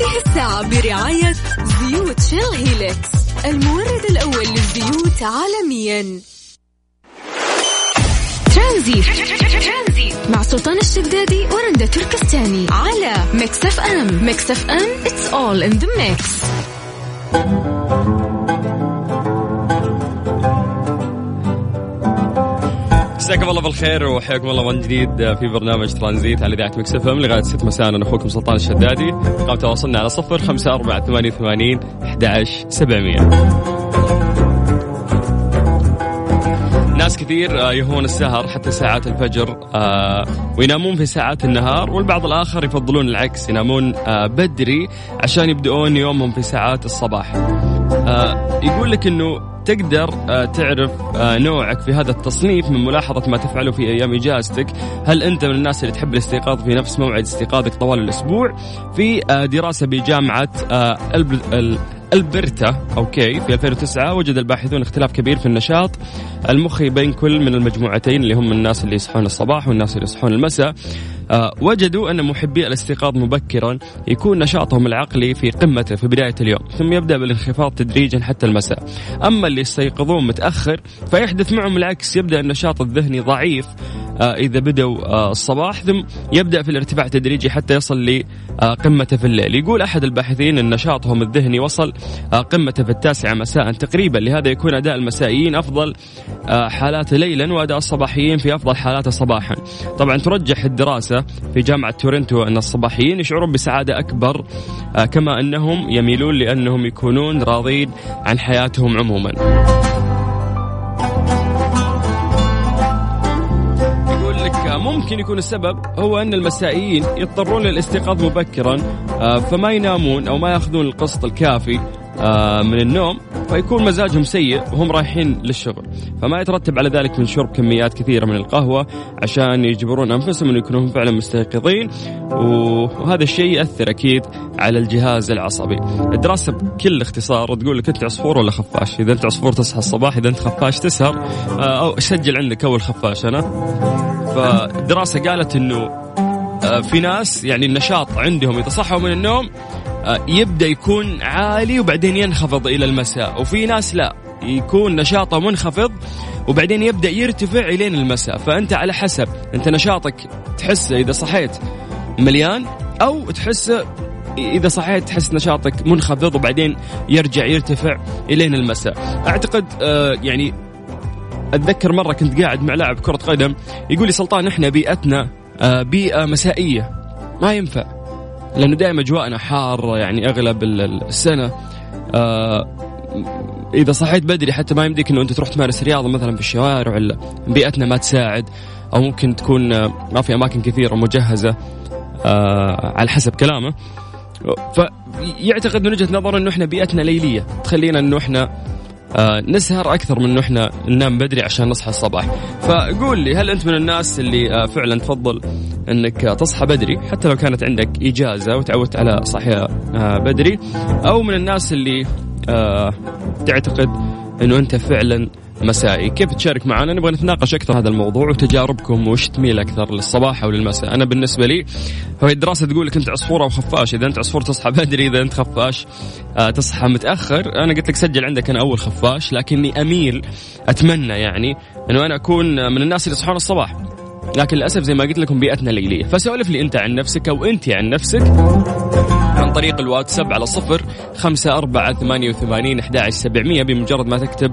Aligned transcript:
هذه 0.00 0.22
الساعة 0.26 0.68
برعاية 0.68 1.34
زيوت 1.80 2.20
Shell 2.20 2.54
Helix 2.54 3.08
المورد 3.44 4.04
الأول 4.10 4.46
للزيوت 4.46 5.22
عالميا. 5.22 6.20
ترانزيت. 8.54 9.04
مع 10.30 10.42
سلطان 10.42 10.78
الشدادي 10.78 11.46
ورندا 11.46 11.86
تركستاني 11.86 12.66
على 12.70 13.14
Mix 13.34 13.64
FM. 13.64 14.24
Mix 14.24 14.50
FM 14.50 15.04
it's 15.04 15.32
all 15.32 15.62
in 15.62 15.78
the 15.78 15.88
mix. 15.98 17.77
مساكم 23.28 23.48
الله 23.48 23.62
بالخير 23.62 24.04
وحياكم 24.04 24.50
الله 24.50 24.72
من 24.72 24.80
جديد 24.80 25.34
في 25.34 25.48
برنامج 25.48 25.92
ترانزيت 25.92 26.42
على 26.42 26.54
إذاعة 26.54 26.72
Mix 26.78 26.94
FM 26.94 27.18
لغاية 27.18 27.42
6 27.42 27.66
مساء. 27.66 27.88
أنا 27.88 28.02
أخوكم 28.02 28.28
سلطان 28.28 28.56
الشدادي. 28.56 29.10
رقم 29.10 29.54
تواصلنا 29.54 29.98
على 29.98 30.08
0 30.08 30.38
5 30.38 30.74
4 30.74 31.00
88 31.00 31.80
11 32.02 32.70
700 32.70 33.18
ناس 36.96 37.16
كثير 37.16 37.60
آه، 37.60 37.72
يهون 37.72 38.04
السهر 38.04 38.48
حتى 38.48 38.70
ساعات 38.70 39.06
الفجر 39.06 39.56
آه، 39.74 40.24
وينامون 40.58 40.96
في 40.96 41.06
ساعات 41.06 41.44
النهار 41.44 41.90
والبعض 41.90 42.26
الآخر 42.26 42.64
يفضلون 42.64 43.08
العكس 43.08 43.48
ينامون 43.48 43.94
آه، 43.94 44.26
بدري 44.26 44.88
عشان 45.22 45.50
يبدأون 45.50 45.96
يومهم 45.96 46.32
في 46.32 46.42
ساعات 46.42 46.84
الصباح. 46.84 47.32
يقول 48.62 48.90
لك 48.90 49.06
أنه 49.06 49.58
تقدر 49.64 50.10
تعرف 50.46 50.90
نوعك 51.16 51.80
في 51.80 51.92
هذا 51.92 52.10
التصنيف 52.10 52.70
من 52.70 52.84
ملاحظة 52.84 53.30
ما 53.30 53.36
تفعله 53.36 53.70
في 53.70 53.82
أيام 53.82 54.14
إجازتك. 54.14 54.66
هل 55.06 55.22
أنت 55.22 55.44
من 55.44 55.54
الناس 55.54 55.84
اللي 55.84 55.94
تحب 55.94 56.12
الاستيقاظ 56.12 56.62
في 56.62 56.74
نفس 56.74 56.98
موعد 56.98 57.22
استيقاظك 57.22 57.74
طوال 57.74 57.98
الأسبوع؟ 57.98 58.56
في 58.96 59.20
دراسة 59.52 59.86
بجامعة 59.86 60.48
ألبرتا 62.12 62.86
أوكي 62.96 63.40
في 63.40 63.52
2009 63.54 64.14
وجد 64.14 64.38
الباحثون 64.38 64.82
اختلاف 64.82 65.12
كبير 65.12 65.38
في 65.38 65.46
النشاط 65.46 65.90
المخي 66.48 66.90
بين 66.90 67.12
كل 67.12 67.40
من 67.40 67.54
المجموعتين 67.54 68.22
اللي 68.22 68.34
هم 68.34 68.52
الناس 68.52 68.84
اللي 68.84 68.94
يصحون 68.94 69.26
الصباح 69.26 69.68
والناس 69.68 69.94
اللي 69.94 70.04
يصحون 70.04 70.32
المساء. 70.32 70.68
آه 70.68 70.74
وجدوا 71.60 72.10
أن 72.10 72.22
محبي 72.22 72.66
الاستيقاظ 72.66 73.16
مبكرا 73.16 73.78
يكون 74.08 74.38
نشاطهم 74.38 74.86
العقلي 74.86 75.34
في 75.34 75.50
قمته 75.50 75.96
في 75.96 76.06
بداية 76.06 76.34
اليوم 76.40 76.60
ثم 76.78 76.92
يبدأ 76.92 77.18
بالانخفاض 77.18 77.72
تدريجا 77.72 78.20
حتى 78.20 78.46
المساء. 78.46 78.84
أما 79.24 79.46
اللي 79.46 79.60
يستيقظون 79.60 80.26
متأخر 80.26 80.80
فيحدث 81.10 81.52
معهم 81.52 81.76
العكس 81.76 82.16
يبدأ 82.16 82.40
النشاط 82.40 82.80
الذهني 82.80 83.20
ضعيف 83.20 83.66
آه، 84.20 84.34
إذا 84.34 84.60
بدوا 84.60 85.06
آه، 85.06 85.30
الصباح 85.30 85.82
ثم 85.82 86.02
يبدأ 86.32 86.62
في 86.62 86.70
الارتفاع 86.70 87.08
تدريجي 87.08 87.50
حتى 87.50 87.74
يصل 87.74 88.06
لقمته 88.06 89.16
في 89.16 89.26
الليل. 89.26 89.54
يقول 89.54 89.82
أحد 89.82 90.04
الباحثين 90.04 90.58
أن 90.58 90.70
نشاطهم 90.70 91.22
الذهني 91.22 91.60
وصل 91.60 91.92
آه، 92.32 92.40
قمته 92.40 92.84
في 92.84 92.90
التاسعة 92.90 93.34
مساء 93.34 93.72
تقريبا 93.72 94.18
لهذا 94.18 94.48
يكون 94.48 94.74
أداء 94.74 94.94
المسائيين 94.94 95.54
أفضل 95.54 95.94
حالاته 96.48 97.16
ليلا 97.16 97.52
وأداء 97.52 97.78
الصباحيين 97.78 98.38
في 98.38 98.54
أفضل 98.54 98.76
حالاته 98.76 99.10
صباحا. 99.10 99.54
طبعا 99.98 100.16
ترجح 100.16 100.64
الدراسة 100.64 101.17
في 101.54 101.60
جامعة 101.60 101.90
تورنتو 101.90 102.42
أن 102.42 102.56
الصباحيين 102.56 103.20
يشعرون 103.20 103.52
بسعادة 103.52 103.98
أكبر 103.98 104.44
كما 105.12 105.40
أنهم 105.40 105.90
يميلون 105.90 106.34
لأنهم 106.34 106.86
يكونون 106.86 107.42
راضين 107.42 107.90
عن 108.26 108.38
حياتهم 108.38 108.98
عموما. 108.98 109.32
ممكن 115.08 115.20
يكون 115.20 115.38
السبب 115.38 115.86
هو 115.98 116.18
أن 116.18 116.34
المسائيين 116.34 117.04
يضطرون 117.16 117.62
للاستيقاظ 117.62 118.24
مبكرا 118.24 118.76
آه، 119.20 119.36
فما 119.38 119.72
ينامون 119.72 120.28
أو 120.28 120.38
ما 120.38 120.50
يأخذون 120.50 120.86
القسط 120.86 121.24
الكافي 121.24 121.76
آه، 121.76 121.97
من 122.62 122.80
النوم 122.80 123.18
فيكون 123.48 123.84
مزاجهم 123.84 124.22
سيء 124.22 124.60
وهم 124.60 124.92
رايحين 124.92 125.42
للشغل. 125.44 125.86
فما 126.22 126.40
يترتب 126.40 126.78
على 126.78 126.88
ذلك 126.88 127.18
من 127.18 127.26
شرب 127.26 127.52
كميات 127.52 127.94
كثيرة 127.94 128.26
من 128.26 128.36
القهوة 128.36 128.86
عشان 129.22 129.64
يجبرون 129.64 130.12
أنفسهم 130.12 130.48
أن 130.48 130.56
يكونوا 130.56 130.86
فعلا 130.86 131.10
مستيقظين 131.10 131.90
وهذا 132.32 133.22
الشيء 133.22 133.52
يأثر 133.52 133.90
أكيد 133.90 134.22
على 134.58 134.78
الجهاز 134.78 135.30
العصبي. 135.30 135.76
الدراسة 136.14 136.52
بكل 136.52 137.00
اختصار 137.00 137.54
تقول 137.54 137.78
لك 137.78 137.88
أنت 137.88 138.04
عصفور 138.04 138.38
ولا 138.38 138.50
خفاش؟ 138.50 139.00
إذا 139.00 139.12
أنت 139.12 139.24
عصفور 139.24 139.52
تصحى 139.52 139.78
الصباح 139.78 140.16
إذا 140.16 140.28
أنت 140.28 140.38
خفاش 140.38 140.78
تسهر. 140.78 141.18
آه، 141.58 141.80
أو 141.80 142.00
سجل 142.00 142.36
عندك 142.36 142.64
أول 142.64 142.80
خفاش 142.80 143.24
أنا. 143.24 143.40
فالدراسة 144.34 145.20
قالت 145.20 145.56
أنه 145.56 146.08
آه، 146.64 146.80
في 146.80 147.00
ناس 147.00 147.44
يعني 147.44 147.66
النشاط 147.66 148.18
عندهم 148.18 148.58
إذا 148.58 148.68
صحوا 148.68 148.98
من 148.98 149.12
النوم 149.12 149.48
آه، 149.48 149.87
يبدأ 150.28 150.66
يكون 150.66 151.22
عالي 151.22 151.80
وبعدين 151.80 152.16
ينخفض 152.16 152.66
إلى 152.66 152.84
المساء 152.84 153.40
وفي 153.40 153.66
ناس 153.66 153.94
لا 153.94 154.14
يكون 154.42 154.96
نشاطه 154.96 155.40
منخفض 155.40 155.92
وبعدين 156.48 156.82
يبدأ 156.82 157.10
يرتفع 157.10 157.68
إلين 157.68 157.94
المساء 157.94 158.38
فأنت 158.38 158.72
على 158.72 158.92
حسب 158.92 159.28
أنت 159.54 159.68
نشاطك 159.68 160.14
تحس 160.58 160.92
إذا 160.92 161.12
صحيت 161.12 161.58
مليان 162.18 162.64
أو 163.02 163.30
تحس 163.30 163.72
إذا 164.38 164.68
صحيت 164.68 165.04
تحس 165.04 165.34
نشاطك 165.34 165.86
منخفض 165.86 166.34
وبعدين 166.34 166.76
يرجع 167.08 167.46
يرتفع 167.46 167.96
إلين 168.30 168.54
المساء. 168.54 169.22
أعتقد 169.26 169.64
آه 169.82 170.16
يعني 170.22 170.54
أتذكر 171.54 171.92
مرة 171.92 172.12
كنت 172.12 172.40
قاعد 172.40 172.62
مع 172.62 172.74
لاعب 172.74 173.00
كرة 173.00 173.16
قدم 173.16 173.54
يقول 173.90 174.06
لي 174.06 174.12
سلطان 174.12 174.46
إحنا 174.46 174.68
بيئتنا 174.68 175.28
آه 175.60 175.82
بيئة 175.82 176.24
مسائية 176.24 176.90
ما 177.42 177.54
ينفع. 177.54 177.97
لأنه 178.58 178.76
دائما 178.76 179.00
أجواءنا 179.00 179.38
حارة 179.38 179.98
يعني 179.98 180.28
أغلب 180.28 180.62
السنة. 180.62 181.52
آه 182.14 182.78
إذا 183.74 183.92
صحيت 183.92 184.24
بدري 184.24 184.52
حتى 184.52 184.74
ما 184.74 184.84
يمديك 184.84 185.10
إنه 185.10 185.22
أنت 185.22 185.32
تروح 185.32 185.48
تمارس 185.48 185.82
رياضة 185.82 186.08
مثلا 186.08 186.34
في 186.34 186.40
الشوارع 186.40 186.94
ولا 186.94 187.18
بيئتنا 187.48 187.86
ما 187.86 187.96
تساعد 187.96 188.48
أو 188.94 189.00
ممكن 189.00 189.36
تكون 189.36 189.72
آه، 189.72 190.08
ما 190.12 190.22
في 190.22 190.34
أماكن 190.34 190.60
كثيرة 190.62 190.94
مجهزة 190.94 191.56
آه 192.24 192.92
على 192.96 193.08
حسب 193.08 193.34
كلامه. 193.34 193.74
فيعتقد 194.74 195.82
من 195.82 195.92
وجهة 195.92 196.08
نظر 196.12 196.36
إنه 196.36 196.50
إحنا 196.50 196.64
بيئتنا 196.64 197.02
ليلية 197.02 197.46
تخلينا 197.64 197.98
إنه 197.98 198.16
إحنا 198.16 198.50
نسهر 199.48 199.94
أكثر 199.94 200.18
من 200.20 200.30
إنه 200.30 200.40
إحنا 200.40 200.70
ننام 200.88 201.18
بدري 201.18 201.42
عشان 201.42 201.68
نصحى 201.68 201.90
الصباح. 201.90 202.24
فقول 202.60 203.18
لي 203.20 203.36
هل 203.36 203.50
أنت 203.50 203.66
من 203.66 203.74
الناس 203.74 204.20
اللي 204.20 204.54
آه 204.54 204.66
فعلا 204.66 204.98
تفضل 204.98 205.40
إنك 205.88 206.20
تصحى 206.20 206.66
بدري 206.66 206.98
حتى 207.10 207.28
لو 207.28 207.36
كانت 207.36 207.64
عندك 207.64 207.88
إجازة 208.02 208.56
وتعودت 208.56 208.96
على 208.96 209.20
صحية 209.24 209.68
آه 209.94 210.18
بدري؟ 210.18 210.58
أو 211.06 211.22
من 211.22 211.34
الناس 211.34 211.72
اللي 211.72 212.06
آه 212.48 212.90
تعتقد 213.46 213.88
إنه 214.42 214.56
أنت 214.58 214.76
فعلا 214.76 215.28
مسائي. 215.62 216.10
كيف 216.10 216.34
تشارك 216.34 216.66
معنا؟ 216.66 216.92
نبغى 216.92 217.12
نتناقش 217.12 217.54
أكثر 217.54 217.78
هذا 217.78 217.88
الموضوع 217.88 218.28
وتجاربكم 218.28 219.08
وش 219.08 219.28
تميل 219.28 219.58
أكثر 219.58 219.94
للصباح 219.94 220.44
أو 220.44 220.50
للمساء. 220.50 220.94
أنا 220.94 221.04
بالنسبة 221.04 221.46
لي 221.46 221.64
هو 222.24 222.28
الدراسة 222.28 222.66
تقول 222.66 222.86
لك 222.86 222.96
أنت 222.96 223.10
عصفور 223.10 223.42
أو 223.42 223.48
خفاش 223.48 223.94
إذا 223.94 224.06
أنت 224.06 224.18
عصفور 224.18 224.42
تصحى 224.42 224.70
بدري 224.70 225.06
إذا 225.06 225.22
أنت 225.22 225.34
خفاش 225.34 225.86
آه 226.36 226.50
تصحى 226.50 226.88
متأخر. 226.88 227.64
أنا 227.64 227.74
قلت 227.74 227.88
لك 227.88 227.96
سجل 227.96 228.24
عندك 228.24 228.50
أنا 228.50 228.60
أول 228.60 228.78
خفاش 228.78 229.32
لكني 229.32 229.80
أميل 229.80 230.22
أتمنى 230.68 231.14
يعني 231.14 231.56
أنه 231.90 232.06
أنا 232.06 232.14
أكون 232.14 232.46
من 232.46 232.82
الناس 232.82 233.06
اللي 233.06 233.18
يصحون 233.18 233.36
الصباح. 233.36 233.76
لكن 234.36 234.56
للأسف 234.56 234.82
زي 234.82 234.94
ما 234.94 235.04
قلت 235.04 235.18
لكم 235.18 235.40
بيئتنا 235.40 235.70
ليلية. 235.70 236.04
فسولف 236.04 236.50
لي 236.50 236.60
أنت 236.60 236.76
عن 236.76 236.94
نفسك 236.94 237.28
أو 237.28 237.44
أنت 237.44 237.68
عن 237.68 237.90
نفسك 237.90 238.22
عن 239.38 239.52
طريق 239.52 239.80
الواتساب 239.80 240.32
على 240.32 240.46
صفر 240.46 240.82
خمسة 241.16 241.58
أربعة 241.58 241.94
ثمانية 241.94 242.28
وثمانين 242.30 242.78
أحد 242.78 243.08
سبعمية 243.08 243.62
بمجرد 243.62 244.06
ما 244.06 244.18
تكتب 244.18 244.52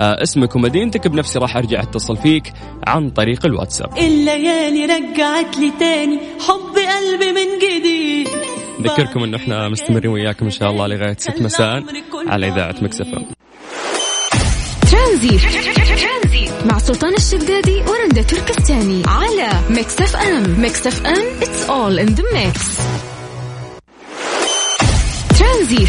اسمك 0.00 0.56
ومدينتك 0.56 1.08
بنفسي 1.08 1.38
راح 1.38 1.56
أرجع 1.56 1.82
أتصل 1.82 2.16
فيك 2.16 2.52
عن 2.86 3.10
طريق 3.10 3.46
الواتساب. 3.46 3.98
الليالي 3.98 4.84
رجعت 4.84 5.58
لي 5.58 5.72
تاني 5.80 6.18
حب 6.48 6.76
قلبي 6.76 7.32
من 7.32 7.58
جديد. 7.58 8.28
نذكركم 8.80 9.22
إنه 9.22 9.36
إحنا 9.36 9.68
مستمرين 9.68 10.10
وياكم 10.10 10.44
إن 10.44 10.50
شاء 10.50 10.70
الله 10.70 10.86
لغاية 10.86 11.16
6 11.18 11.42
مساء 11.42 11.82
على 12.26 12.48
إذاعة 12.48 12.74
Mix 12.82 13.08
FM 13.08 13.26
ترانزيت. 14.90 15.40
مع 16.64 16.78
سلطان 16.78 17.14
الشدادي 17.14 17.82
ورندا 17.88 18.22
تركستاني 18.22 19.02
على 19.06 19.50
Mix 19.70 20.00
FM. 20.00 20.60
Mix 20.60 20.86
FM 20.86 21.24
it's 21.42 21.70
all 21.70 21.98
in 21.98 22.06
the 22.06 22.24
mix 22.34 22.78
ترانزيت. 25.38 25.88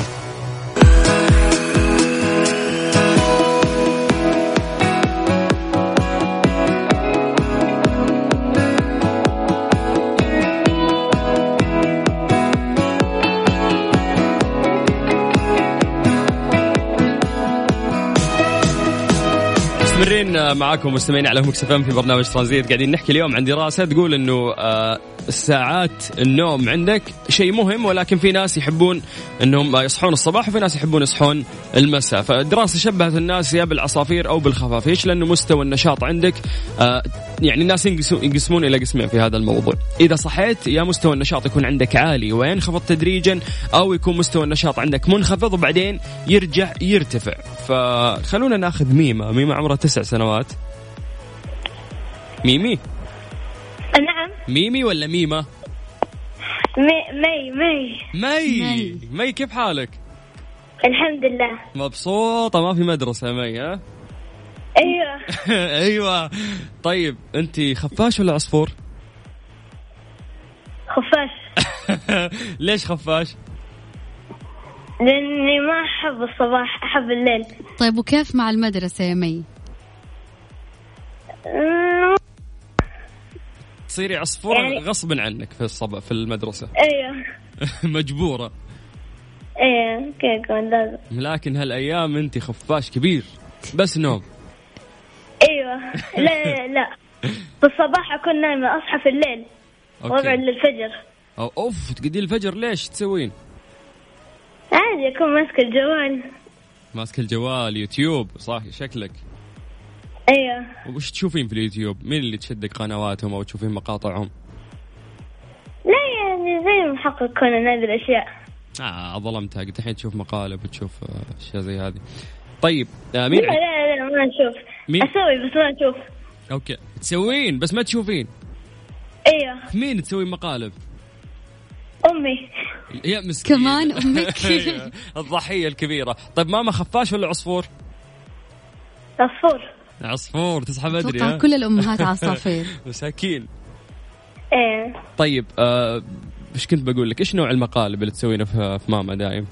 مستمرين 20.11 20.57
معاكم 20.57 20.93
مستمعين 20.93 21.27
على 21.27 21.41
مكسفين 21.41 21.83
في 21.83 21.91
برنامج 21.91 22.23
ترانزيت. 22.23 22.67
قاعدين 22.67 22.91
نحكي 22.91 23.11
اليوم 23.11 23.35
عن 23.35 23.43
دراسة 23.43 23.85
تقول 23.85 24.13
إنه 24.13 24.53
آه، 24.57 24.99
الساعات 25.27 26.19
النوم 26.19 26.69
عندك 26.69 27.01
شيء 27.29 27.51
مهم 27.51 27.85
ولكن 27.85 28.17
في 28.17 28.31
ناس 28.31 28.57
يحبون 28.57 29.01
إنهم 29.43 29.75
يصحون 29.77 30.13
الصباح 30.13 30.49
وفي 30.49 30.59
ناس 30.59 30.75
يحبون 30.75 31.01
يصحون 31.01 31.45
المساء. 31.77 32.21
فالدراسة 32.21 32.79
شبهت 32.79 33.15
الناس 33.15 33.53
يا 33.53 33.63
بالعصافير 33.63 34.29
أو 34.29 34.39
بالخفافيش 34.39 35.05
لأنه 35.05 35.25
مستوى 35.25 35.61
النشاط 35.61 36.03
عندك 36.03 36.33
آه، 36.79 37.03
يعني 37.41 37.61
الناس 37.61 37.85
ينقسمون 37.85 38.65
إلى 38.65 38.77
قسمين 38.77 39.07
في 39.07 39.19
هذا 39.19 39.37
الموضوع. 39.37 39.73
إذا 39.99 40.15
صحيت 40.15 40.67
يا 40.67 40.83
مستوى 40.83 41.13
النشاط 41.13 41.45
يكون 41.45 41.65
عندك 41.65 41.95
عالي. 41.95 42.33
وينخفض 42.33 42.81
تدريجا 42.87 43.39
أو 43.73 43.93
يكون 43.93 44.17
مستوى 44.17 44.43
النشاط 44.43 44.79
عندك 44.79 45.09
منخفض 45.09 45.53
وبعدين 45.53 45.99
يرجع 46.27 46.73
يرتفع. 46.81 47.33
فخلونا 47.67 48.57
ناخذ 48.57 48.93
ميمة. 48.93 49.31
ميمة 49.31 49.53
عمرها 49.53 49.75
تسع 49.75 50.00
سنوات. 50.03 50.53
ميمي؟ 52.45 52.79
نعم. 53.93 54.29
ميمي 54.47 54.83
ولا 54.83 55.07
ميمة؟ 55.07 55.45
مي 56.77 57.19
مي 57.21 57.51
مي. 57.51 57.97
مي. 58.13 58.61
مي. 58.61 58.99
مي 59.11 59.31
كيف 59.31 59.51
حالك؟ 59.51 59.89
الحمد 60.85 61.25
لله. 61.25 61.59
مبسوطة 61.75 62.61
ما 62.61 62.73
في 62.73 62.81
مدرسة 62.81 63.27
يا 63.27 63.33
مي 63.33 63.59
ها؟ 63.59 63.79
أيوه. 64.77 65.21
أيوه. 65.85 66.29
طيب 66.83 67.15
أنت 67.35 67.59
خفاش 67.77 68.19
ولا 68.19 68.33
عصفور؟ 68.33 68.69
خفاش. 70.87 71.31
ليش 72.59 72.85
خفاش؟ 72.85 73.35
لأني 75.01 75.59
ما 75.59 75.73
أحب 75.83 76.21
الصباح 76.21 76.83
أحب 76.83 77.11
الليل. 77.11 77.45
طيب 77.79 77.97
وكيف 77.97 78.35
مع 78.35 78.49
المدرسة 78.49 79.03
يا 79.03 79.13
مي؟ 79.13 79.43
تصيري 83.87 84.17
عصفورة 84.17 84.61
يعني- 84.61 84.77
غصبا 84.77 85.21
عنك 85.21 85.51
في 85.53 85.61
الصبا 85.61 85.99
في 85.99 86.11
المدرسة. 86.11 86.67
أيوه. 86.83 87.25
مجبورة. 87.83 88.51
أيوه 89.61 90.11
كيف 90.19 90.43
يكون 90.43 90.69
لازم. 90.69 90.97
لكن 91.11 91.57
هالأيام 91.57 92.17
انت 92.17 92.39
خفاش 92.39 92.91
كبير. 92.91 93.23
بس 93.75 93.97
نوم. 93.97 94.21
أيوه. 95.49 95.75
لا 96.17 96.67
لا 96.67 96.95
في 97.61 97.67
الصباح 97.67 98.11
أكون 98.21 98.41
نايمة 98.41 98.77
أصحى 98.77 98.99
في 99.03 99.09
الليل. 99.09 99.45
واقعد 100.03 100.39
للفجر. 100.39 100.95
أو 101.39 101.51
أوف 101.57 101.93
تقدي 101.93 102.19
الفجر 102.19 102.53
ليش 102.55 102.87
تسوين؟ 102.89 103.31
عادي 104.71 105.15
اكون 105.15 105.35
ماسك 105.35 105.59
الجوال. 105.59 106.23
ماسك 106.95 107.19
الجوال 107.19 107.77
يوتيوب 107.77 108.29
صح 108.37 108.61
شكلك. 108.71 109.11
أيوه. 110.31 110.65
وش 110.95 111.11
تشوفين 111.11 111.47
في 111.47 111.53
اليوتيوب؟ 111.53 111.97
مين 112.03 112.19
اللي 112.19 112.37
تشدك 112.37 112.73
قنواتهم 112.73 113.33
أو 113.33 113.43
تشوفين 113.43 113.69
مقاطعهم؟ 113.69 114.29
لا 115.85 115.91
يعني 116.27 116.59
زي 116.63 116.91
محقق 116.91 117.25
كونان 117.39 117.67
هذه 117.67 117.83
الاشياء 117.85 118.27
آه 118.81 119.19
ظلمتها. 119.19 119.63
قلت 119.63 119.79
الحين 119.79 119.95
تشوف 119.95 120.15
مقالب 120.15 120.63
وتشوف 120.63 120.91
آه، 121.03 121.37
أشياء 121.39 121.61
زي 121.63 121.79
هذه. 121.79 121.99
طيب 122.61 122.87
آه 123.15 123.27
مين 123.27 123.39
لا 123.41 123.45
لا 123.47 123.95
لا 123.95 124.03
ما 124.03 124.25
نشوف 124.25 124.63
مين؟ 124.89 125.03
أسوي 125.03 125.49
بس 125.49 125.55
ما 125.55 125.69
أشوف. 125.77 125.95
أوكي. 126.51 126.77
تسوين 127.01 127.59
بس 127.59 127.73
ما 127.73 127.81
تشوفين. 127.83 128.27
أيوه. 129.27 129.55
مين 129.73 130.01
تسوي 130.03 130.25
مقالب 130.25 130.73
أمي. 132.11 132.49
يا 133.05 133.21
مسكين. 133.21 133.57
كمان 133.57 133.91
أمك. 134.01 134.45
أيوة، 134.45 134.91
الضحية 135.17 135.67
الكبيرة. 135.67 136.15
طيب 136.35 136.49
ماما 136.49 136.71
خفاش 136.71 137.13
ولا 137.13 137.27
عصفور؟ 137.27 137.65
عصفور. 139.19 139.61
عصفور 140.01 140.61
تصحى 140.63 140.89
بدري 140.89 141.19
ها؟ 141.21 141.37
كل 141.37 141.53
الأمهات 141.53 142.01
عصافير. 142.11 142.65
مساكين 142.85 143.47
إيه. 144.53 144.93
طيب 145.17 145.45
آه 145.59 146.01
إيش 146.55 146.67
كنت 146.67 146.89
بقول 146.89 147.09
لك؟ 147.09 147.19
إيش 147.19 147.35
نوع 147.35 147.51
المقالب 147.51 148.01
اللي 148.01 148.11
تسوينه 148.11 148.43
في, 148.45 148.79
في 148.79 148.91
ماما 148.91 149.15
دايم؟ 149.15 149.47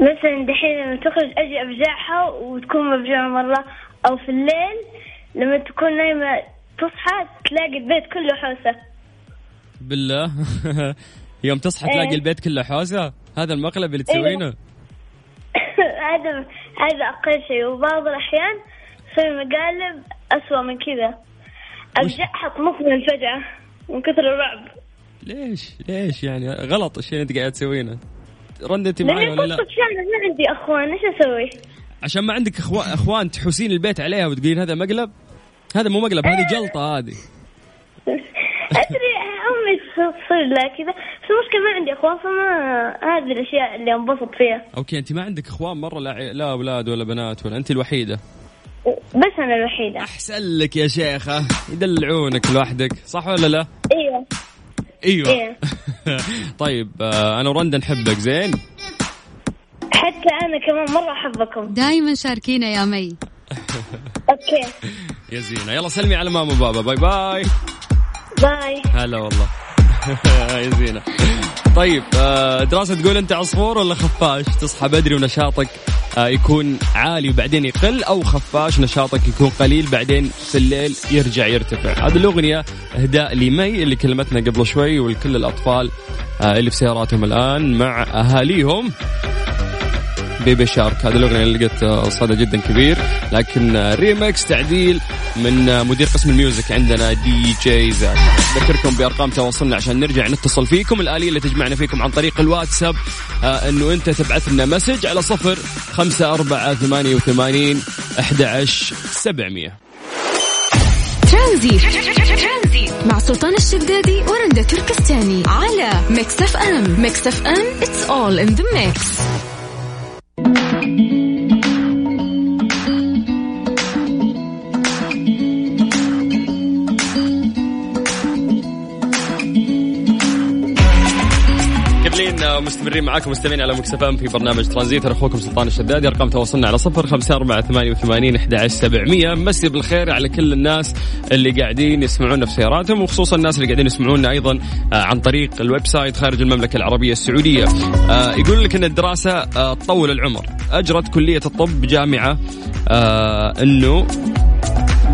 مثلا 0.00 0.46
دحين 0.46 0.78
لما 0.78 0.96
تخرج 0.96 1.30
أجي 1.38 1.62
أفجعها 1.62 2.28
وتكون 2.30 3.00
مفجوعة 3.00 3.28
مرة 3.28 3.64
أو 4.06 4.16
في 4.16 4.28
الليل 4.28 4.78
لما 5.34 5.58
تكون 5.58 5.96
نايمة 5.96 6.42
تصحى 6.78 7.26
تلاقي 7.50 7.78
البيت 7.78 8.04
كله 8.12 8.34
حوسة. 8.34 8.78
بالله؟ 9.80 10.32
يوم 11.44 11.58
تصحى 11.58 11.86
إيه. 11.86 11.92
تلاقي 11.92 12.14
البيت 12.14 12.40
كله 12.40 12.62
حوسة؟ 12.62 13.12
هذا 13.38 13.54
المقلب 13.54 13.92
اللي 13.92 14.04
تسوينه؟ 14.04 14.46
هذا 16.12 16.46
هذا 16.78 17.04
أقل 17.04 17.42
شيء. 17.48 17.64
وبعض 17.66 18.06
الأحيان 18.06 18.56
أسوي 19.12 19.30
مقالب 19.30 20.02
أسوأ 20.32 20.62
من 20.62 20.78
كذا. 20.78 21.18
افجعها 21.98 22.48
تموت 22.56 22.80
من 22.80 22.92
الفجعة 22.92 23.38
من 23.88 24.02
كثر 24.02 24.20
الرعب. 24.20 24.68
ليش؟ 25.22 25.70
ليش 25.88 26.24
يعني؟ 26.24 26.48
غلط 26.48 26.98
الشيء 26.98 27.12
اللي 27.12 27.22
أنت 27.22 27.38
قاعد 27.38 27.52
تسوينه. 27.52 27.98
رندتي 28.70 29.04
معي 29.04 29.30
ولا 29.30 29.46
لا؟ 29.46 29.56
ما 29.56 30.28
عندي 30.28 30.42
أخوان. 30.48 30.92
إيش 30.92 31.00
أسوي؟ 31.20 31.50
عشان 32.02 32.24
ما 32.24 32.34
عندك 32.34 32.58
اخوان 32.58 32.92
أخوان 32.92 33.30
تحوسين 33.30 33.70
البيت 33.70 34.00
عليها 34.00 34.26
وتقولين 34.26 34.58
هذا 34.58 34.74
مقلب؟ 34.74 35.10
هذا 35.76 35.88
مو 35.88 36.00
مقلب 36.00 36.26
هذه 36.26 36.46
جلطة 36.50 36.98
هذه. 36.98 37.14
أدري 38.82 39.12
امي 39.72 40.12
تصير 40.12 40.46
لا 40.48 40.68
كذا. 40.76 40.92
بس 40.92 41.28
المشكلة 41.30 41.60
ما 41.60 41.70
عندي 41.76 41.92
إخوان 41.92 42.18
فما 42.18 42.88
هذه 43.02 43.32
الأشياء 43.32 43.76
اللي 43.76 43.94
انبسط 43.94 44.34
فيها. 44.38 44.64
أوكي 44.76 44.98
انت 44.98 45.12
ما 45.12 45.22
عندك 45.22 45.46
إخوان 45.46 45.76
مرة 45.76 45.98
لا 46.00 46.32
لا 46.32 46.50
أولاد 46.50 46.88
ولا 46.88 47.04
بنات 47.04 47.46
ولا 47.46 47.56
انت 47.56 47.70
الوحيدة. 47.70 48.18
بس 49.14 49.32
أنا 49.38 49.54
الوحيدة. 49.56 50.00
أحسن 50.00 50.58
لك 50.58 50.76
يا 50.76 50.88
شيخة. 50.88 51.44
يدلعونك 51.72 52.50
لوحدك 52.50 52.92
صح 53.06 53.26
ولا 53.26 53.46
لا؟ 53.46 53.66
أيوه 53.92 54.26
أيوه. 55.04 55.28
إيه. 55.28 55.56
طيب 56.64 56.90
آه 57.02 57.40
أنا 57.40 57.48
ورندا 57.48 57.78
نحبك 57.78 58.18
زين؟ 58.18 58.52
حتى 59.94 60.28
أنا 60.42 60.58
كمان 60.66 60.94
مرة 60.94 61.12
أحبكم. 61.12 61.74
دايما 61.74 62.14
شاركينا 62.14 62.66
يا 62.66 62.84
مي. 62.84 63.16
okay. 64.30 64.66
يا 65.32 65.40
زينة. 65.40 65.72
يلا 65.72 65.88
سلمي 65.88 66.14
على 66.14 66.30
ماما 66.30 66.52
وبابا. 66.52 66.80
bye 66.80 66.96
bye. 66.96 67.42
bye. 68.42 68.82
هلا 68.94 69.18
والله. 69.18 69.61
يا 70.64 70.70
زينة. 70.70 71.02
طيب 71.76 72.02
آه، 72.16 72.64
دراسة 72.64 72.94
تقول 72.94 73.16
أنت 73.16 73.32
عصفور 73.32 73.78
ولا 73.78 73.94
خفاش؟ 73.94 74.44
تصحى 74.60 74.88
بدري 74.88 75.14
ونشاطك 75.14 75.68
آه، 76.18 76.28
يكون 76.28 76.78
عالي 76.94 77.30
وبعدين 77.30 77.64
يقل 77.64 78.04
أو 78.04 78.22
خفاش 78.22 78.80
نشاطك 78.80 79.28
يكون 79.28 79.48
قليل 79.60 79.86
بعدين 79.86 80.30
في 80.50 80.58
الليل 80.58 80.96
يرجع 81.10 81.46
يرتفع. 81.46 82.06
هذه 82.06 82.16
الأغنية 82.16 82.64
إهداء 82.96 83.34
لمي 83.34 83.82
اللي 83.82 83.96
كلمتنا 83.96 84.40
قبل 84.40 84.66
شوي 84.66 84.98
ولكل 84.98 85.36
الأطفال 85.36 85.90
آه، 86.40 86.58
اللي 86.58 86.70
في 86.70 86.76
سياراتهم 86.76 87.24
الآن 87.24 87.78
مع 87.78 88.02
أهاليهم. 88.02 88.92
Baby 90.44 90.66
Shark. 90.66 91.06
هذه 91.06 91.16
الأغنية 91.16 91.42
اللي 91.42 91.58
لقت 91.66 91.82
آه، 91.82 92.08
صدى 92.08 92.36
جدا 92.36 92.60
كبير. 92.60 92.98
لكن 93.32 93.76
آه، 93.76 93.94
ريمكس 93.94 94.44
تعديل 94.44 95.00
من 95.36 95.68
آه، 95.68 95.82
مدير 95.82 96.06
قسم 96.06 96.30
ال 96.30 96.37
music 96.37 96.72
عندنا 96.72 97.12
DJ 97.12 97.92
Zack 97.92 98.16
أذكركم 98.56 98.90
بأرقام 98.96 99.30
تواصلنا 99.30 99.76
عشان 99.76 100.00
نرجع 100.00 100.28
نتصل 100.28 100.66
فيكم. 100.66 101.00
الآلية 101.00 101.28
اللي 101.28 101.40
تجمعنا 101.40 101.76
فيكم 101.76 102.02
عن 102.02 102.10
طريق 102.10 102.40
الواتساب 102.40 102.94
إنه 103.44 103.92
أنت 103.92 104.10
تبعث 104.10 104.48
لنا 104.48 104.66
message 104.66 105.06
على 105.06 105.22
صفر 105.22 105.58
خمسة 105.92 106.34
أربعة 106.34 106.74
ثمانية 106.74 107.14
وثمانين 107.14 107.82
أحد 108.18 108.42
عشر 108.42 108.96
سبعمية 109.10 109.78
ترانزيت 111.32 111.78
مع 113.06 113.18
سلطان 113.18 113.54
الشدادي 113.54 114.22
ورندا 114.22 114.62
تركستاني. 114.62 115.42
على 115.46 115.90
Mix 116.10 116.42
FM. 116.42 117.00
Mix 117.00 117.26
FM 117.26 117.80
it's 117.80 118.08
all 118.08 118.38
in 118.38 118.54
the 118.56 118.64
mix. 118.74 119.31
مستمرين 132.92 133.10
معاكم 133.12 133.30
مستمعين 133.30 133.60
على 133.60 133.74
Mix 133.74 133.99
FM 133.99 134.16
في 134.16 134.28
برنامج 134.28 134.68
ترانزيت. 134.68 135.04
أنا 135.04 135.14
اخوكم 135.14 135.38
سلطان 135.38 135.66
الشدادي. 135.66 136.08
أرقام 136.08 136.28
تواصلنا 136.28 136.68
على 136.68 136.78
صفر 136.78 137.06
خمسة 137.06 137.34
أربعة 137.34 137.60
ثمانية 137.60 137.90
وثمانين 137.90 138.36
أحد 138.36 138.66
سبعمية. 138.66 139.34
مسي 139.34 139.68
بالخير 139.68 140.10
على 140.10 140.28
كل 140.28 140.52
الناس 140.52 140.94
اللي 141.32 141.50
قاعدين 141.50 142.02
يسمعونا 142.02 142.46
في 142.46 142.52
سياراتهم 142.52 143.02
وخصوصا 143.02 143.36
الناس 143.36 143.56
اللي 143.56 143.66
قاعدين 143.66 143.86
يسمعونا 143.86 144.30
أيضا 144.30 144.58
آه، 144.92 145.02
عن 145.02 145.20
طريق 145.20 145.60
ال 145.60 145.86
website 145.86 146.16
خارج 146.16 146.40
المملكة 146.40 146.76
العربية 146.76 147.12
السعودية. 147.12 147.64
آه، 148.10 148.34
يقول 148.34 148.64
لك 148.64 148.74
إن 148.74 148.84
الدراسة 148.84 149.30
آه، 149.30 149.74
تطول 149.74 150.10
العمر. 150.10 150.46
أجرت 150.72 151.08
كلية 151.08 151.40
الطب 151.46 151.80
جامعة 151.80 152.38
آه، 152.88 153.62
إنه 153.62 154.06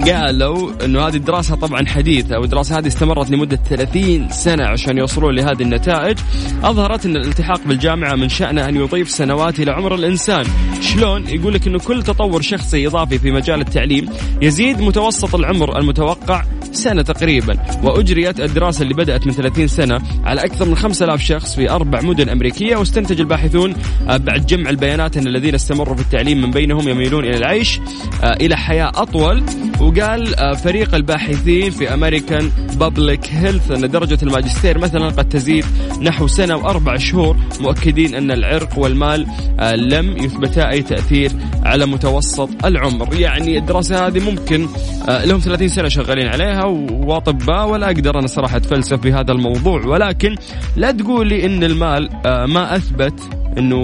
قالوا 0.06 0.84
إنه 0.84 1.06
هذه 1.08 1.16
الدراسة 1.16 1.56
طبعا 1.56 1.86
حديثة 1.86 2.38
والدراسة 2.38 2.78
هذه 2.78 2.86
استمرت 2.86 3.30
لمدة 3.30 3.56
30 3.56 4.28
سنة 4.30 4.64
عشان 4.64 4.98
يوصلون 4.98 5.34
لهذه 5.34 5.62
النتائج. 5.62 6.18
أظهرت 6.64 7.06
إن 7.06 7.16
الالتحاق 7.16 7.60
بالجامعة 7.66 8.14
من 8.14 8.28
شأنه 8.28 8.68
أن 8.68 8.76
يضيف 8.76 9.10
سنوات 9.10 9.60
إلى 9.60 9.70
عمر 9.70 9.94
الإنسان. 9.94 10.44
شلون؟ 10.80 11.28
يقول 11.28 11.54
لك 11.54 11.66
إنه 11.66 11.78
كل 11.78 12.02
تطور 12.02 12.42
شخصي 12.42 12.86
إضافي 12.86 13.18
في 13.18 13.30
مجال 13.30 13.60
التعليم 13.60 14.08
يزيد 14.42 14.80
متوسط 14.80 15.34
العمر 15.34 15.78
المتوقع 15.78 16.44
سنة 16.72 17.02
تقريبا. 17.02 17.58
وأجريت 17.82 18.40
الدراسة 18.40 18.82
اللي 18.82 18.94
بدأت 18.94 19.26
من 19.26 19.32
30 19.32 19.66
سنة 19.66 20.00
على 20.24 20.44
أكثر 20.44 20.68
من 20.68 20.74
5000 20.76 21.22
شخص 21.22 21.54
في 21.54 21.70
أربع 21.70 22.00
مدن 22.00 22.28
أمريكية. 22.28 22.76
واستنتج 22.76 23.20
الباحثون 23.20 23.74
آه، 24.08 24.16
بعد 24.16 24.46
جمع 24.46 24.70
البيانات 24.70 25.16
إن 25.16 25.26
الذين 25.26 25.54
استمروا 25.54 25.94
في 25.94 26.02
التعليم 26.02 26.42
من 26.42 26.50
بينهم 26.50 26.88
يميلون 26.88 27.24
إلى 27.24 27.36
العيش 27.36 27.80
آه، 28.22 28.36
إلى 28.40 28.56
حياة 28.56 28.92
أطول. 28.94 29.42
وقال 29.88 30.34
آه، 30.34 30.54
فريق 30.54 30.94
الباحثين 30.94 31.70
في 31.70 31.94
امريكان 31.94 32.50
بابليك 32.74 33.26
هيلث 33.30 33.70
أن 33.70 33.90
درجة 33.90 34.18
الماجستير 34.22 34.78
مثلا 34.78 35.08
قد 35.08 35.28
تزيد 35.28 35.64
نحو 36.02 36.26
سنة 36.26 36.56
وأربع 36.56 36.96
شهور 36.96 37.36
مؤكدين 37.60 38.14
أن 38.14 38.30
العرق 38.30 38.78
والمال 38.78 39.26
لم 39.74 40.16
يثبتا 40.16 40.70
أي 40.70 40.82
تأثير 40.82 41.32
على 41.64 41.86
متوسط 41.86 42.48
العمر. 42.64 43.14
يعني 43.14 43.58
الدراسة 43.58 44.06
هذه 44.06 44.30
ممكن 44.30 44.68
لهم 45.08 45.38
30 45.40 45.68
سنة 45.68 45.88
شغالين 45.88 46.26
عليها 46.26 46.64
وأطباء 46.90 47.68
ولا 47.68 47.86
أقدر 47.86 48.18
أنا 48.18 48.26
صراحة 48.26 48.56
أتفلسف 48.56 48.98
بهذا 48.98 49.32
الموضوع. 49.32 49.86
ولكن 49.86 50.34
لا 50.76 50.90
تقول 50.90 51.28
لي 51.28 51.46
إن 51.46 51.64
المال 51.64 52.10
ما 52.24 52.76
أثبت 52.76 53.20
إنه 53.58 53.80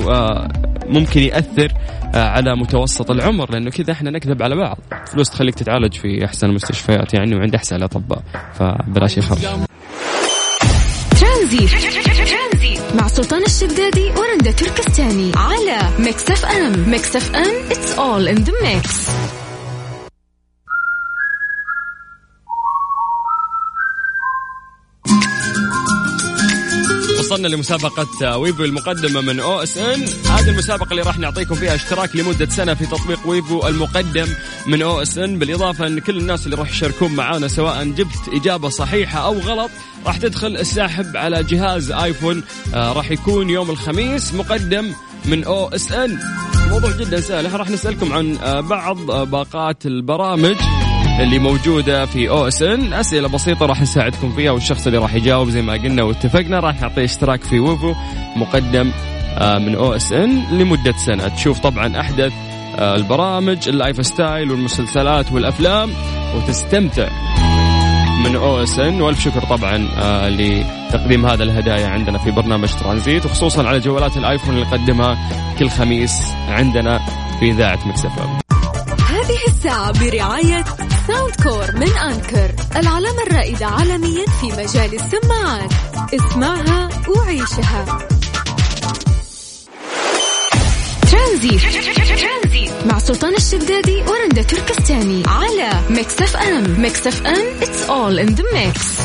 ممكن 0.88 1.20
يأثر 1.20 1.72
آه، 2.14 2.28
على 2.28 2.56
متوسط 2.56 3.10
العمر 3.10 3.52
لأنه 3.52 3.70
كذا 3.70 3.92
إحنا 3.92 4.10
نكذب 4.10 4.42
على 4.42 4.56
بعض. 4.56 4.78
فلوس 5.12 5.30
تخليك 5.30 5.54
تتعالج 5.54 5.94
في 5.94 6.24
أحسن 6.24 6.46
المستشفيات 6.46 7.14
يعني 7.14 7.34
وعند 7.34 7.54
أحسن 7.54 7.76
الأطباء. 7.76 8.22
فبلاش 8.54 9.16
يخرج 9.18 9.38
ترانزي 11.18 11.66
مع 12.94 13.08
سلطان 13.08 13.42
الشدادي 13.42 14.10
ورندا 14.10 14.50
تركستاني 14.50 15.32
على 15.36 15.90
Mix 15.98 16.30
FM. 16.30 16.90
Mix 16.90 17.16
FM 17.16 17.70
it's 17.70 17.98
all 17.98 18.28
in 18.28 18.36
the 18.36 18.52
mix 18.62 19.08
وصلنا 27.34 27.48
لمسابقة 27.48 28.38
Wavo 28.38 28.64
المقدمة 28.64 29.20
من 29.20 29.40
OSN، 29.40 30.04
هذه 30.30 30.48
المسابقة 30.48 30.90
اللي 30.90 31.02
راح 31.02 31.18
نعطيكم 31.18 31.54
فيها 31.54 31.74
اشتراك 31.74 32.16
لمدة 32.16 32.46
سنة 32.46 32.74
في 32.74 32.86
تطبيق 32.86 33.26
Wavo 33.26 33.68
المقدم 33.68 34.26
من 34.66 34.82
OSN، 34.82 35.38
بالإضافة 35.38 35.86
إن 35.86 35.98
كل 35.98 36.18
الناس 36.18 36.44
اللي 36.44 36.56
راح 36.56 36.70
يشاركون 36.70 37.12
معانا 37.12 37.48
سواء 37.48 37.84
جبت 37.84 38.28
إجابة 38.32 38.68
صحيحة 38.68 39.18
أو 39.24 39.38
غلط 39.38 39.70
راح 40.06 40.16
تدخل 40.16 40.56
السحب 40.56 41.16
على 41.16 41.42
جهاز 41.42 41.92
آيفون. 41.92 42.42
آه 42.74 42.92
راح 42.92 43.10
يكون 43.10 43.50
يوم 43.50 43.70
الخميس 43.70 44.34
مقدم 44.34 44.92
من 45.24 45.44
OSN. 45.44 46.18
موضوع 46.70 46.90
جدا 46.90 47.20
سهل. 47.20 47.54
راح 47.54 47.70
نسألكم 47.70 48.12
عن 48.12 48.36
آه 48.36 48.60
بعض 48.60 49.10
آه 49.10 49.24
باقات 49.24 49.86
البرامج. 49.86 50.56
اللي 51.20 51.38
موجودة 51.38 52.06
في 52.06 52.28
OSN 52.28 52.92
أسئلة 52.92 53.28
بسيطة 53.28 53.66
راح 53.66 53.80
نساعدكم 53.80 54.32
فيها 54.32 54.50
والشخص 54.50 54.86
اللي 54.86 54.98
راح 54.98 55.14
يجاوب 55.14 55.50
زي 55.50 55.62
ما 55.62 55.72
قلنا 55.72 56.02
واتفقنا 56.02 56.60
راح 56.60 56.80
نعطيه 56.80 57.04
اشتراك 57.04 57.42
في 57.42 57.58
Wavo 57.60 57.94
مقدم 58.36 58.90
آه، 59.38 59.58
من 59.58 59.74
OSN 59.74 60.42
لمدة 60.50 60.94
سنة. 61.06 61.28
تشوف 61.28 61.58
طبعا 61.58 62.00
أحدث 62.00 62.32
آه، 62.78 62.94
البرامج 62.94 63.68
ال 63.68 64.06
lifestyle 64.06 64.50
والمسلسلات 64.50 65.32
والأفلام 65.32 65.90
وتستمتع 66.36 67.08
من 68.24 68.36
OSN 68.36 69.00
وألف 69.00 69.20
شكر 69.20 69.40
طبعا 69.40 69.88
آه، 69.98 70.28
لتقديم 70.28 71.26
هذا 71.26 71.42
الهدايا 71.42 71.86
عندنا 71.86 72.18
في 72.18 72.30
برنامج 72.30 72.68
ترانزيت 72.68 73.26
وخصوصا 73.26 73.68
على 73.68 73.78
جوالات 73.78 74.16
الآيفون 74.16 74.54
اللي 74.54 74.66
نقدمها 74.66 75.30
كل 75.58 75.70
خميس 75.70 76.20
عندنا 76.48 77.00
في 77.40 77.50
إذاعة 77.50 77.88
Mix 77.88 78.21
FM 78.21 78.43
هذه 79.34 79.56
الساعة 79.56 79.92
برعاية 80.00 80.64
Soundcore 81.06 81.76
من 81.76 81.96
Anker 81.96 82.54
العلامة 82.76 83.22
الرائدة 83.22 83.66
عالميا 83.66 84.24
في 84.40 84.46
مجال 84.46 84.94
السماعات. 84.94 85.72
اسمعها 86.14 86.88
وعيشها. 87.08 87.98
ترانزي 91.10 91.58
مع 92.86 92.98
سلطان 92.98 93.34
الشدادي 93.34 94.02
ورندا 94.02 94.42
تركستاني 94.42 95.22
على 95.26 95.70
Mix 95.90 96.22
FM 96.22 96.80
Mix 96.80 97.06
FM 97.06 97.60
it's 97.60 97.88
all 97.88 98.18
in 98.26 98.34
the 98.36 98.44
mix. 98.54 99.00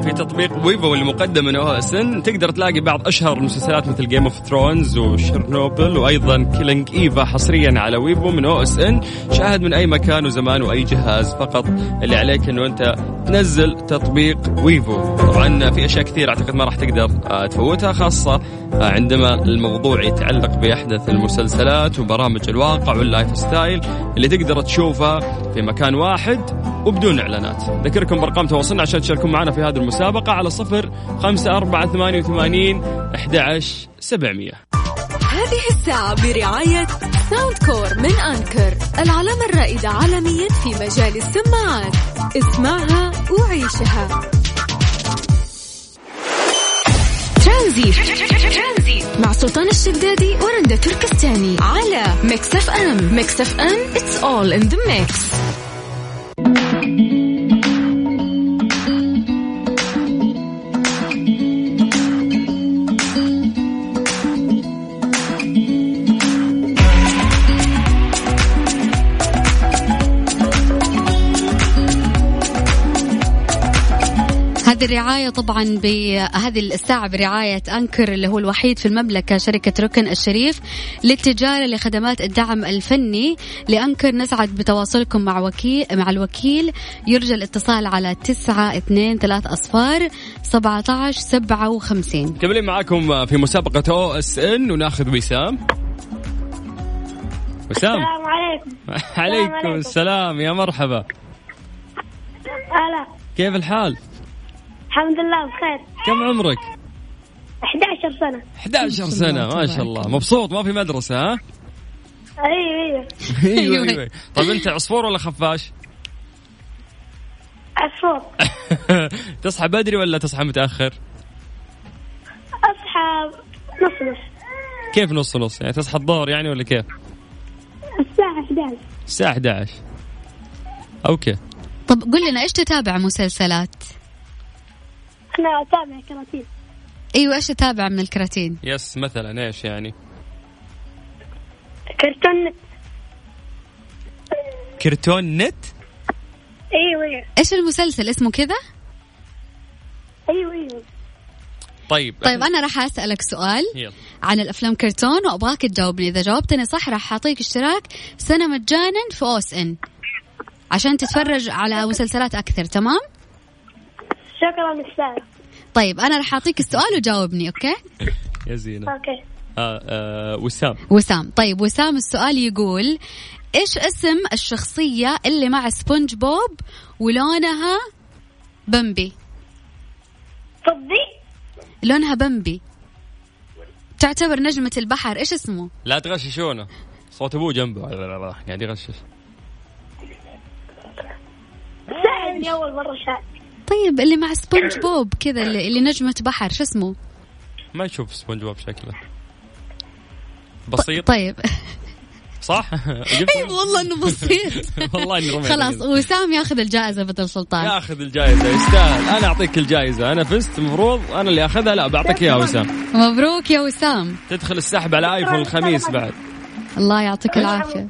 في 0.00 0.12
تطبيق 0.12 0.66
Wavo 0.66 0.94
اللي 0.94 1.04
مقدم 1.04 1.44
من 1.44 1.56
OSN 1.56 2.22
تقدر 2.22 2.50
تلاقي 2.50 2.80
بعض 2.80 3.06
أشهر 3.06 3.36
المسلسلات 3.38 3.88
مثل 3.88 4.08
Game 4.08 4.24
of 4.24 4.38
Thrones 4.38 4.98
و 4.98 5.08
Chernobyl 5.08 5.96
وأيضا 5.96 6.42
Killing 6.58 6.88
Eve 6.94 7.24
حصريا 7.24 7.80
على 7.80 7.96
Wavo 7.96 8.30
من 8.30 8.44
OSN 8.44 9.00
شاهد 9.32 9.62
من 9.62 9.74
أي 9.74 9.86
مكان 9.86 10.26
وزمان 10.26 10.62
وأي 10.62 10.82
جهاز 10.82 11.34
فقط. 11.34 11.64
اللي 12.02 12.16
عليك 12.16 12.48
إنه 12.48 12.66
أنت 12.66 12.94
تنزل 13.26 13.80
تطبيق 13.80 14.38
Wavo. 14.58 15.16
طبعا 15.16 15.70
في 15.70 15.84
أشياء 15.84 16.04
كثير 16.04 16.28
أعتقد 16.28 16.54
ما 16.54 16.64
راح 16.64 16.76
تقدر 16.76 17.10
آه، 17.30 17.46
تفوتها 17.46 17.92
خاصة 17.92 18.40
آه، 18.74 18.84
عندما 18.84 19.34
الموضوع 19.34 20.02
يتعلق 20.02 20.54
بأحدث 20.54 21.08
المسلسلات 21.08 21.98
وبرامج 21.98 22.48
الواقع 22.48 22.96
وال 22.96 23.36
lifestyle 23.36 23.80
اللي 24.16 24.28
تقدر 24.28 24.60
تشوفها 24.60 25.20
في 25.54 25.62
مكان 25.62 25.94
واحد 25.94 26.40
وبدون 26.86 27.20
إعلانات. 27.20 27.62
ذكركم 27.84 28.16
بأرقام 28.16 28.46
تواصلنا 28.46 28.82
عشان 28.82 29.00
تشاركون 29.00 29.30
معنا 29.30 29.50
في 29.50 29.60
هذه 29.60 29.76
المسابقة 29.82 30.32
على 30.32 30.50
صفر 30.50 30.90
خمسة 31.22 31.56
أربعة 31.56 31.92
ثمانية 31.92 32.18
وثمانين 32.18 32.82
أحد 33.14 33.62
سبعمية. 34.00 34.52
هذه 35.30 35.60
الساعة 35.70 36.14
برعاية 36.14 36.86
Soundcore 37.30 37.98
من 37.98 38.14
Anker 38.20 38.74
العلامة 38.98 39.44
الرائدة 39.50 39.88
عالميا 39.88 40.48
في 40.48 40.68
مجال 40.68 41.16
السماعات. 41.16 41.94
اسمعها 42.36 43.10
وعيشها. 43.30 44.20
ترانزي 47.44 47.92
مع 49.18 49.32
سلطان 49.32 49.68
الشدادي 49.68 50.34
ورندا 50.34 50.76
تركستاني 50.76 51.56
على 51.60 52.04
Mix 52.24 52.54
FM. 52.54 53.14
Mix 53.14 53.40
FM 53.40 53.94
it's 53.94 54.22
all 54.22 54.52
in 54.52 54.68
the 54.68 54.76
mix. 54.76 55.12
هذه 74.82 74.90
الرعاية 74.90 75.28
طبعا 75.28 75.64
بهذه 75.64 76.58
الساعة 76.60 77.08
برعاية 77.08 77.62
أنكر 77.76 78.12
اللي 78.12 78.28
هو 78.28 78.38
الوحيد 78.38 78.78
في 78.78 78.86
المملكة 78.86 79.36
شركة 79.36 79.72
ركن 79.84 80.08
الشريف 80.08 80.60
للتجارة 81.04 81.66
لخدمات 81.66 82.20
الدعم 82.20 82.64
الفني 82.64 83.36
لأنكر 83.68 84.14
نسعد 84.14 84.48
بتواصلكم 84.48 85.20
مع 85.20 85.40
وكيل 85.40 85.86
مع 85.92 86.10
الوكيل. 86.10 86.72
يرجى 87.06 87.34
الاتصال 87.34 87.86
على 87.86 88.14
تسعة 88.14 88.76
اثنين 88.76 89.18
ثلاث 89.18 89.46
أصفار 89.46 90.08
سبعة 90.42 90.84
عشر 90.88 91.20
سبعة 91.20 91.70
وخمسين. 91.70 92.34
كملين 92.34 92.64
معاكم 92.64 93.26
في 93.26 93.36
مسابقة 93.36 93.92
أو 93.92 94.12
إس 94.12 94.38
إن 94.38 94.70
وناخذ 94.70 95.16
وسام 95.16 95.58
وسام 97.70 98.02
السلام 98.02 98.26
عليكم. 98.26 98.70
عليكم. 99.22 99.74
السلام. 99.74 100.40
يا 100.40 100.52
مرحبا. 100.52 101.04
هلا. 102.70 103.06
كيف 103.36 103.54
الحال؟ 103.54 103.96
الحمد 104.92 105.20
لله 105.20 105.46
بخير 105.46 105.80
كم 106.06 106.22
عمرك؟ 106.22 106.58
11 107.64 108.18
سنة 108.20 108.42
11 108.56 109.04
سنة 109.04 109.46
ما 109.46 109.66
شاء 109.66 109.82
الله 109.82 110.08
مبسوط 110.08 110.52
ما 110.52 110.62
في 110.62 110.72
مدرسة 110.72 111.16
ها؟ 111.16 111.38
أيوه 112.38 113.08
أيوه 113.44 113.76
أيوه 113.76 113.88
أيوه 113.88 114.10
طيب 114.34 114.50
أنت 114.50 114.68
عصفور 114.68 115.04
ولا 115.04 115.18
خفاش؟ 115.18 115.72
عصفور 117.76 118.22
تصحى 119.42 119.68
بدري 119.68 119.96
ولا 119.96 120.18
تصحى 120.18 120.44
متأخر؟ 120.44 120.94
أصحى 122.52 123.38
نص 123.82 124.02
نص 124.02 124.18
كيف 124.94 125.12
نص 125.12 125.36
نص؟ 125.36 125.60
يعني 125.60 125.72
تصحى 125.72 125.98
الظهر 125.98 126.28
يعني 126.28 126.48
ولا 126.48 126.62
كيف؟ 126.64 126.86
الساعة 128.00 128.44
11 128.44 128.76
الساعة 129.06 129.32
11 129.32 129.72
okay 131.08 131.36
طب 131.88 132.02
قل 132.02 132.30
لنا 132.30 132.42
إيش 132.42 132.52
تتابع 132.52 132.98
مسلسلات؟ 132.98 133.81
أنا 135.46 135.62
اتابع 135.62 136.00
كراتين 136.08 136.44
أيوه 137.16 137.34
إيش 137.34 137.46
تتابع 137.46 137.88
من 137.88 138.00
الكراتين؟ 138.00 138.58
yes 138.62 138.96
مثلا 138.96 139.46
إيش 139.46 139.64
يعني؟ 139.64 139.94
كرتون 142.00 142.52
Cartoon 144.82 145.36
Net؟ 145.36 145.54
أيوه 146.74 147.02
أيوه. 147.02 147.24
إيش 147.38 147.54
المسلسل؟ 147.54 148.08
اسمه 148.08 148.30
كذا؟ 148.30 148.54
أيوه 150.30 150.52
أيوه. 150.52 150.82
طيب 151.88 152.14
طيب 152.22 152.42
أنا 152.42 152.60
راح 152.60 152.78
أسألك 152.78 153.22
سؤال 153.22 153.64
يلا. 153.74 153.92
عن 154.22 154.40
الأفلام 154.40 154.74
كرتون 154.74 155.26
وأبغاك 155.26 155.60
تجاوبني. 155.60 156.08
إذا 156.08 156.22
جاوبتني 156.22 156.64
صح 156.64 156.88
راح 156.88 157.12
أعطيك 157.12 157.40
اشتراك 157.40 157.82
سنة 158.18 158.46
مجانا 158.46 159.08
في 159.10 159.22
OSN 159.22 159.76
عشان 160.70 160.96
تتفرج 160.96 161.50
على 161.50 161.86
مسلسلات 161.86 162.34
أكثر 162.34 162.64
تمام؟ 162.64 163.00
شكرا 164.36 164.72
أستاذ. 164.80 165.31
طيب 165.74 166.00
أنا 166.00 166.16
راح 166.16 166.34
أعطيك 166.34 166.60
السؤال 166.60 166.96
وجاوبني 166.96 167.48
okay؟ 167.48 167.74
يا 168.46 168.56
زينة. 168.56 168.92
okay. 168.92 169.24
آه 169.58 169.82
آه 169.88 170.36
وسام. 170.36 170.76
وسام. 170.90 171.30
طيب 171.36 171.60
وسام 171.60 171.96
السؤال 171.96 172.38
يقول 172.38 172.98
إيش 173.54 173.78
اسم 173.78 174.16
الشخصية 174.32 175.16
اللي 175.26 175.48
مع 175.48 175.68
سبونج 175.68 176.14
بوب 176.14 176.60
ولونها 177.00 177.78
بمبي؟ 178.68 179.12
صدي؟ 180.66 181.22
لونها 181.82 182.14
بمبي. 182.14 182.60
تعتبر 183.98 184.40
نجمة 184.40 184.70
البحر 184.76 185.16
إيش 185.16 185.32
اسمه؟ 185.32 185.70
لا 185.84 185.98
تغششونه 185.98 186.66
صوت 187.10 187.34
أبوه 187.34 187.52
جنبه. 187.52 187.82
قاعد 188.46 188.62
يغشش 188.62 188.94
ساعدني 192.04 192.52
أول 192.52 192.74
مرة 192.74 192.96
شاهد. 193.06 193.31
طيب 193.66 194.00
اللي 194.00 194.16
مع 194.16 194.34
سبونج 194.34 194.78
بوب 194.78 195.14
كذا 195.20 195.42
اللي, 195.42 195.68
اللي 195.68 195.80
نجمة 195.80 196.14
بحر 196.20 196.52
شو 196.52 196.62
اسمه؟ 196.62 196.94
ما 197.74 197.84
يشوف 197.84 198.14
سبونج 198.14 198.42
بوب 198.42 198.56
شكله. 198.58 198.92
بسيط. 200.72 201.06
طيب. 201.06 201.36
صح؟ 202.42 202.70
أيوه 203.36 203.52
والله 203.52 203.80
إنه 203.80 203.96
بسيط. 203.96 204.66
والله 204.94 205.18
اني 205.18 205.30
رميت 205.30 205.46
خلاص. 205.46 205.74
وسام 205.80 206.32
ياخذ 206.32 206.58
الجائزة 206.58 207.02
بدل 207.02 207.28
سلطان. 207.28 207.64
ياخذ 207.64 208.00
الجائزة. 208.00 208.48
يستاهل 208.48 209.16
أنا 209.16 209.26
أعطيك 209.26 209.58
الجائزة. 209.58 210.12
أنا 210.12 210.24
فزت 210.24 210.58
المفروض 210.58 211.00
أنا 211.10 211.30
اللي 211.30 211.44
أخذها. 211.44 211.74
لا 211.74 211.86
بعطيك 211.86 212.22
إياها 212.22 212.36
وسام. 212.36 212.66
مبروك 212.94 213.50
يا 213.50 213.60
وسام. 213.60 214.16
تدخل 214.30 214.56
السحب 214.56 214.94
على 214.94 215.16
ايفون 215.16 215.34
الخميس 215.34 215.90
بعد. 215.90 216.12
الله 216.78 217.00
يعطيك 217.00 217.38
العافية. 217.38 217.88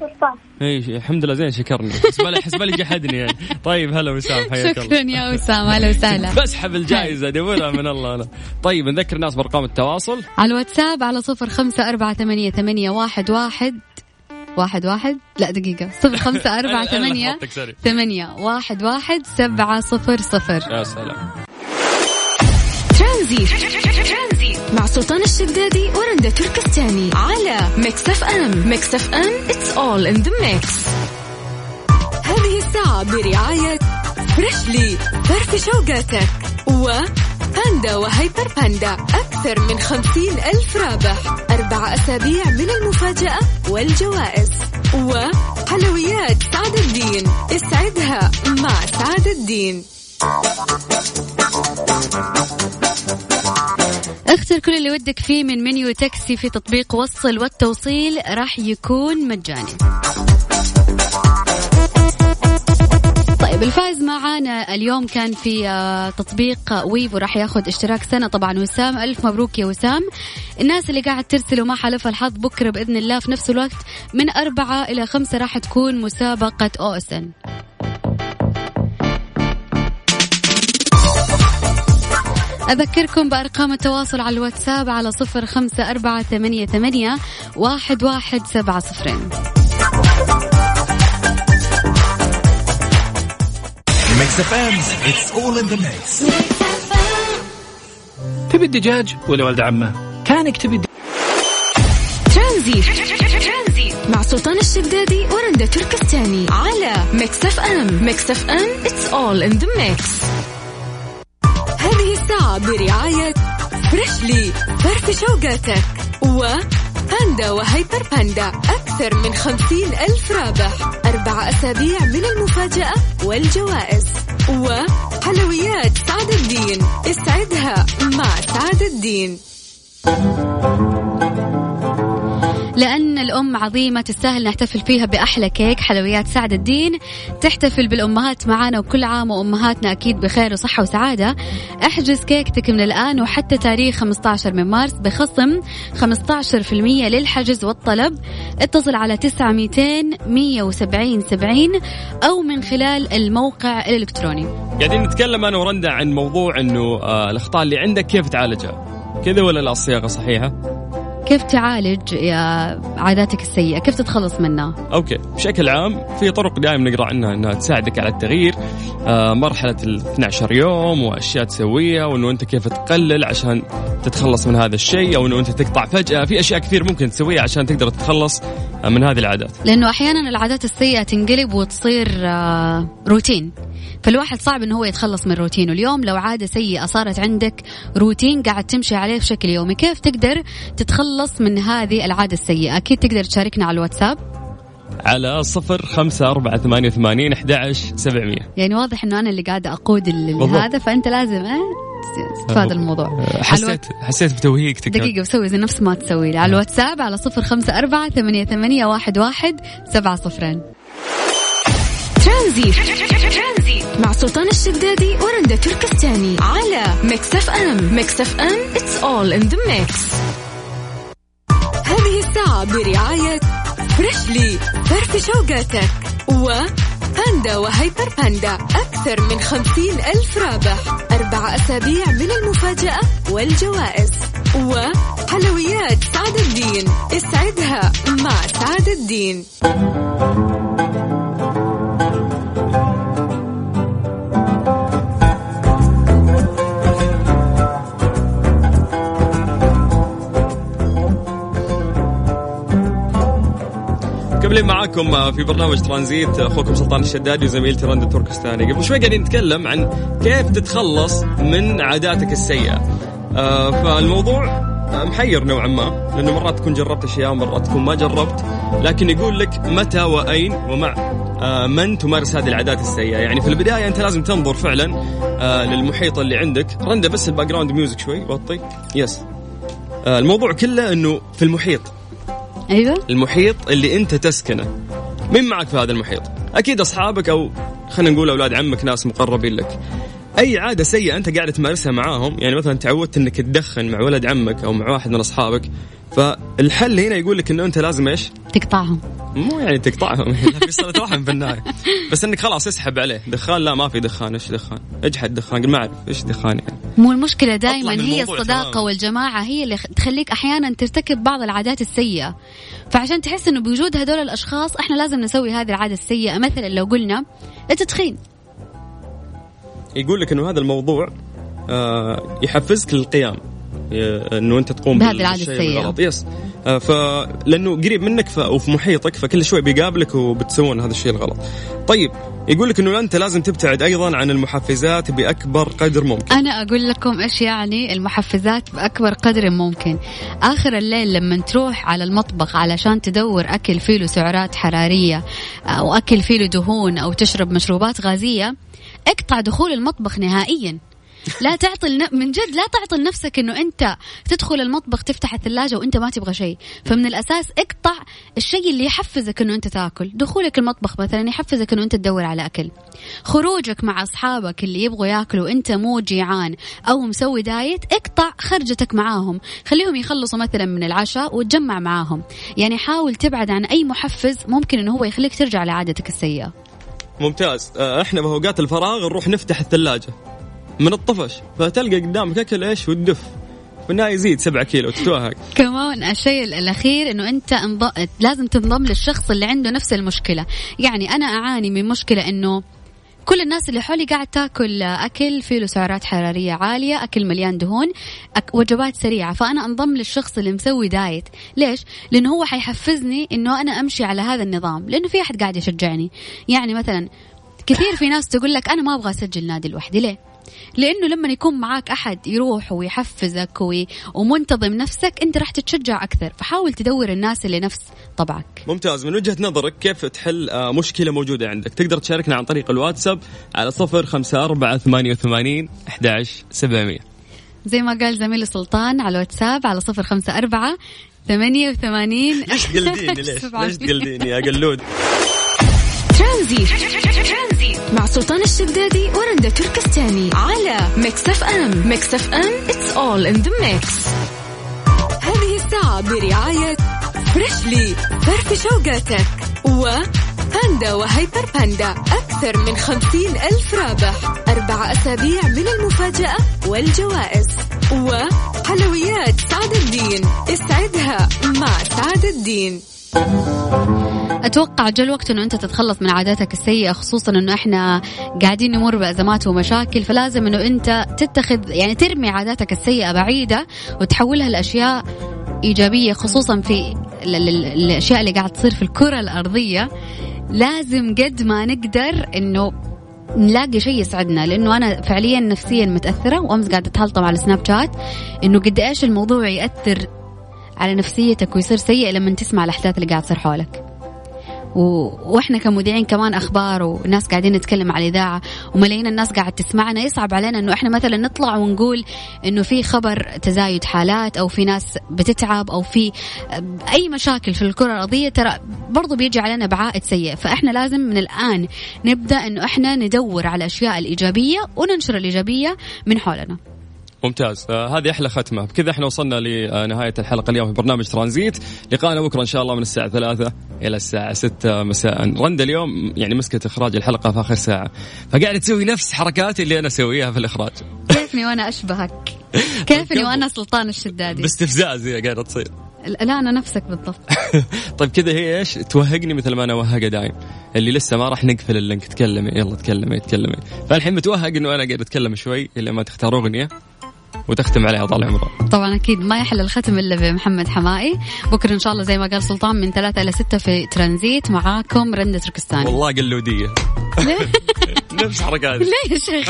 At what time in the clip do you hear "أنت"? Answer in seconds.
172.31-172.45, 175.39-175.51, 273.89-274.01, 283.97-284.15, 291.17-291.37, 297.65-297.79, 324.59-324.73, 332.99-333.17, 353.57-353.97, 359.55-359.69, 361.83-361.97, 387.29-387.53, 415.23-415.39, 465.43-465.57, 470.67-471.07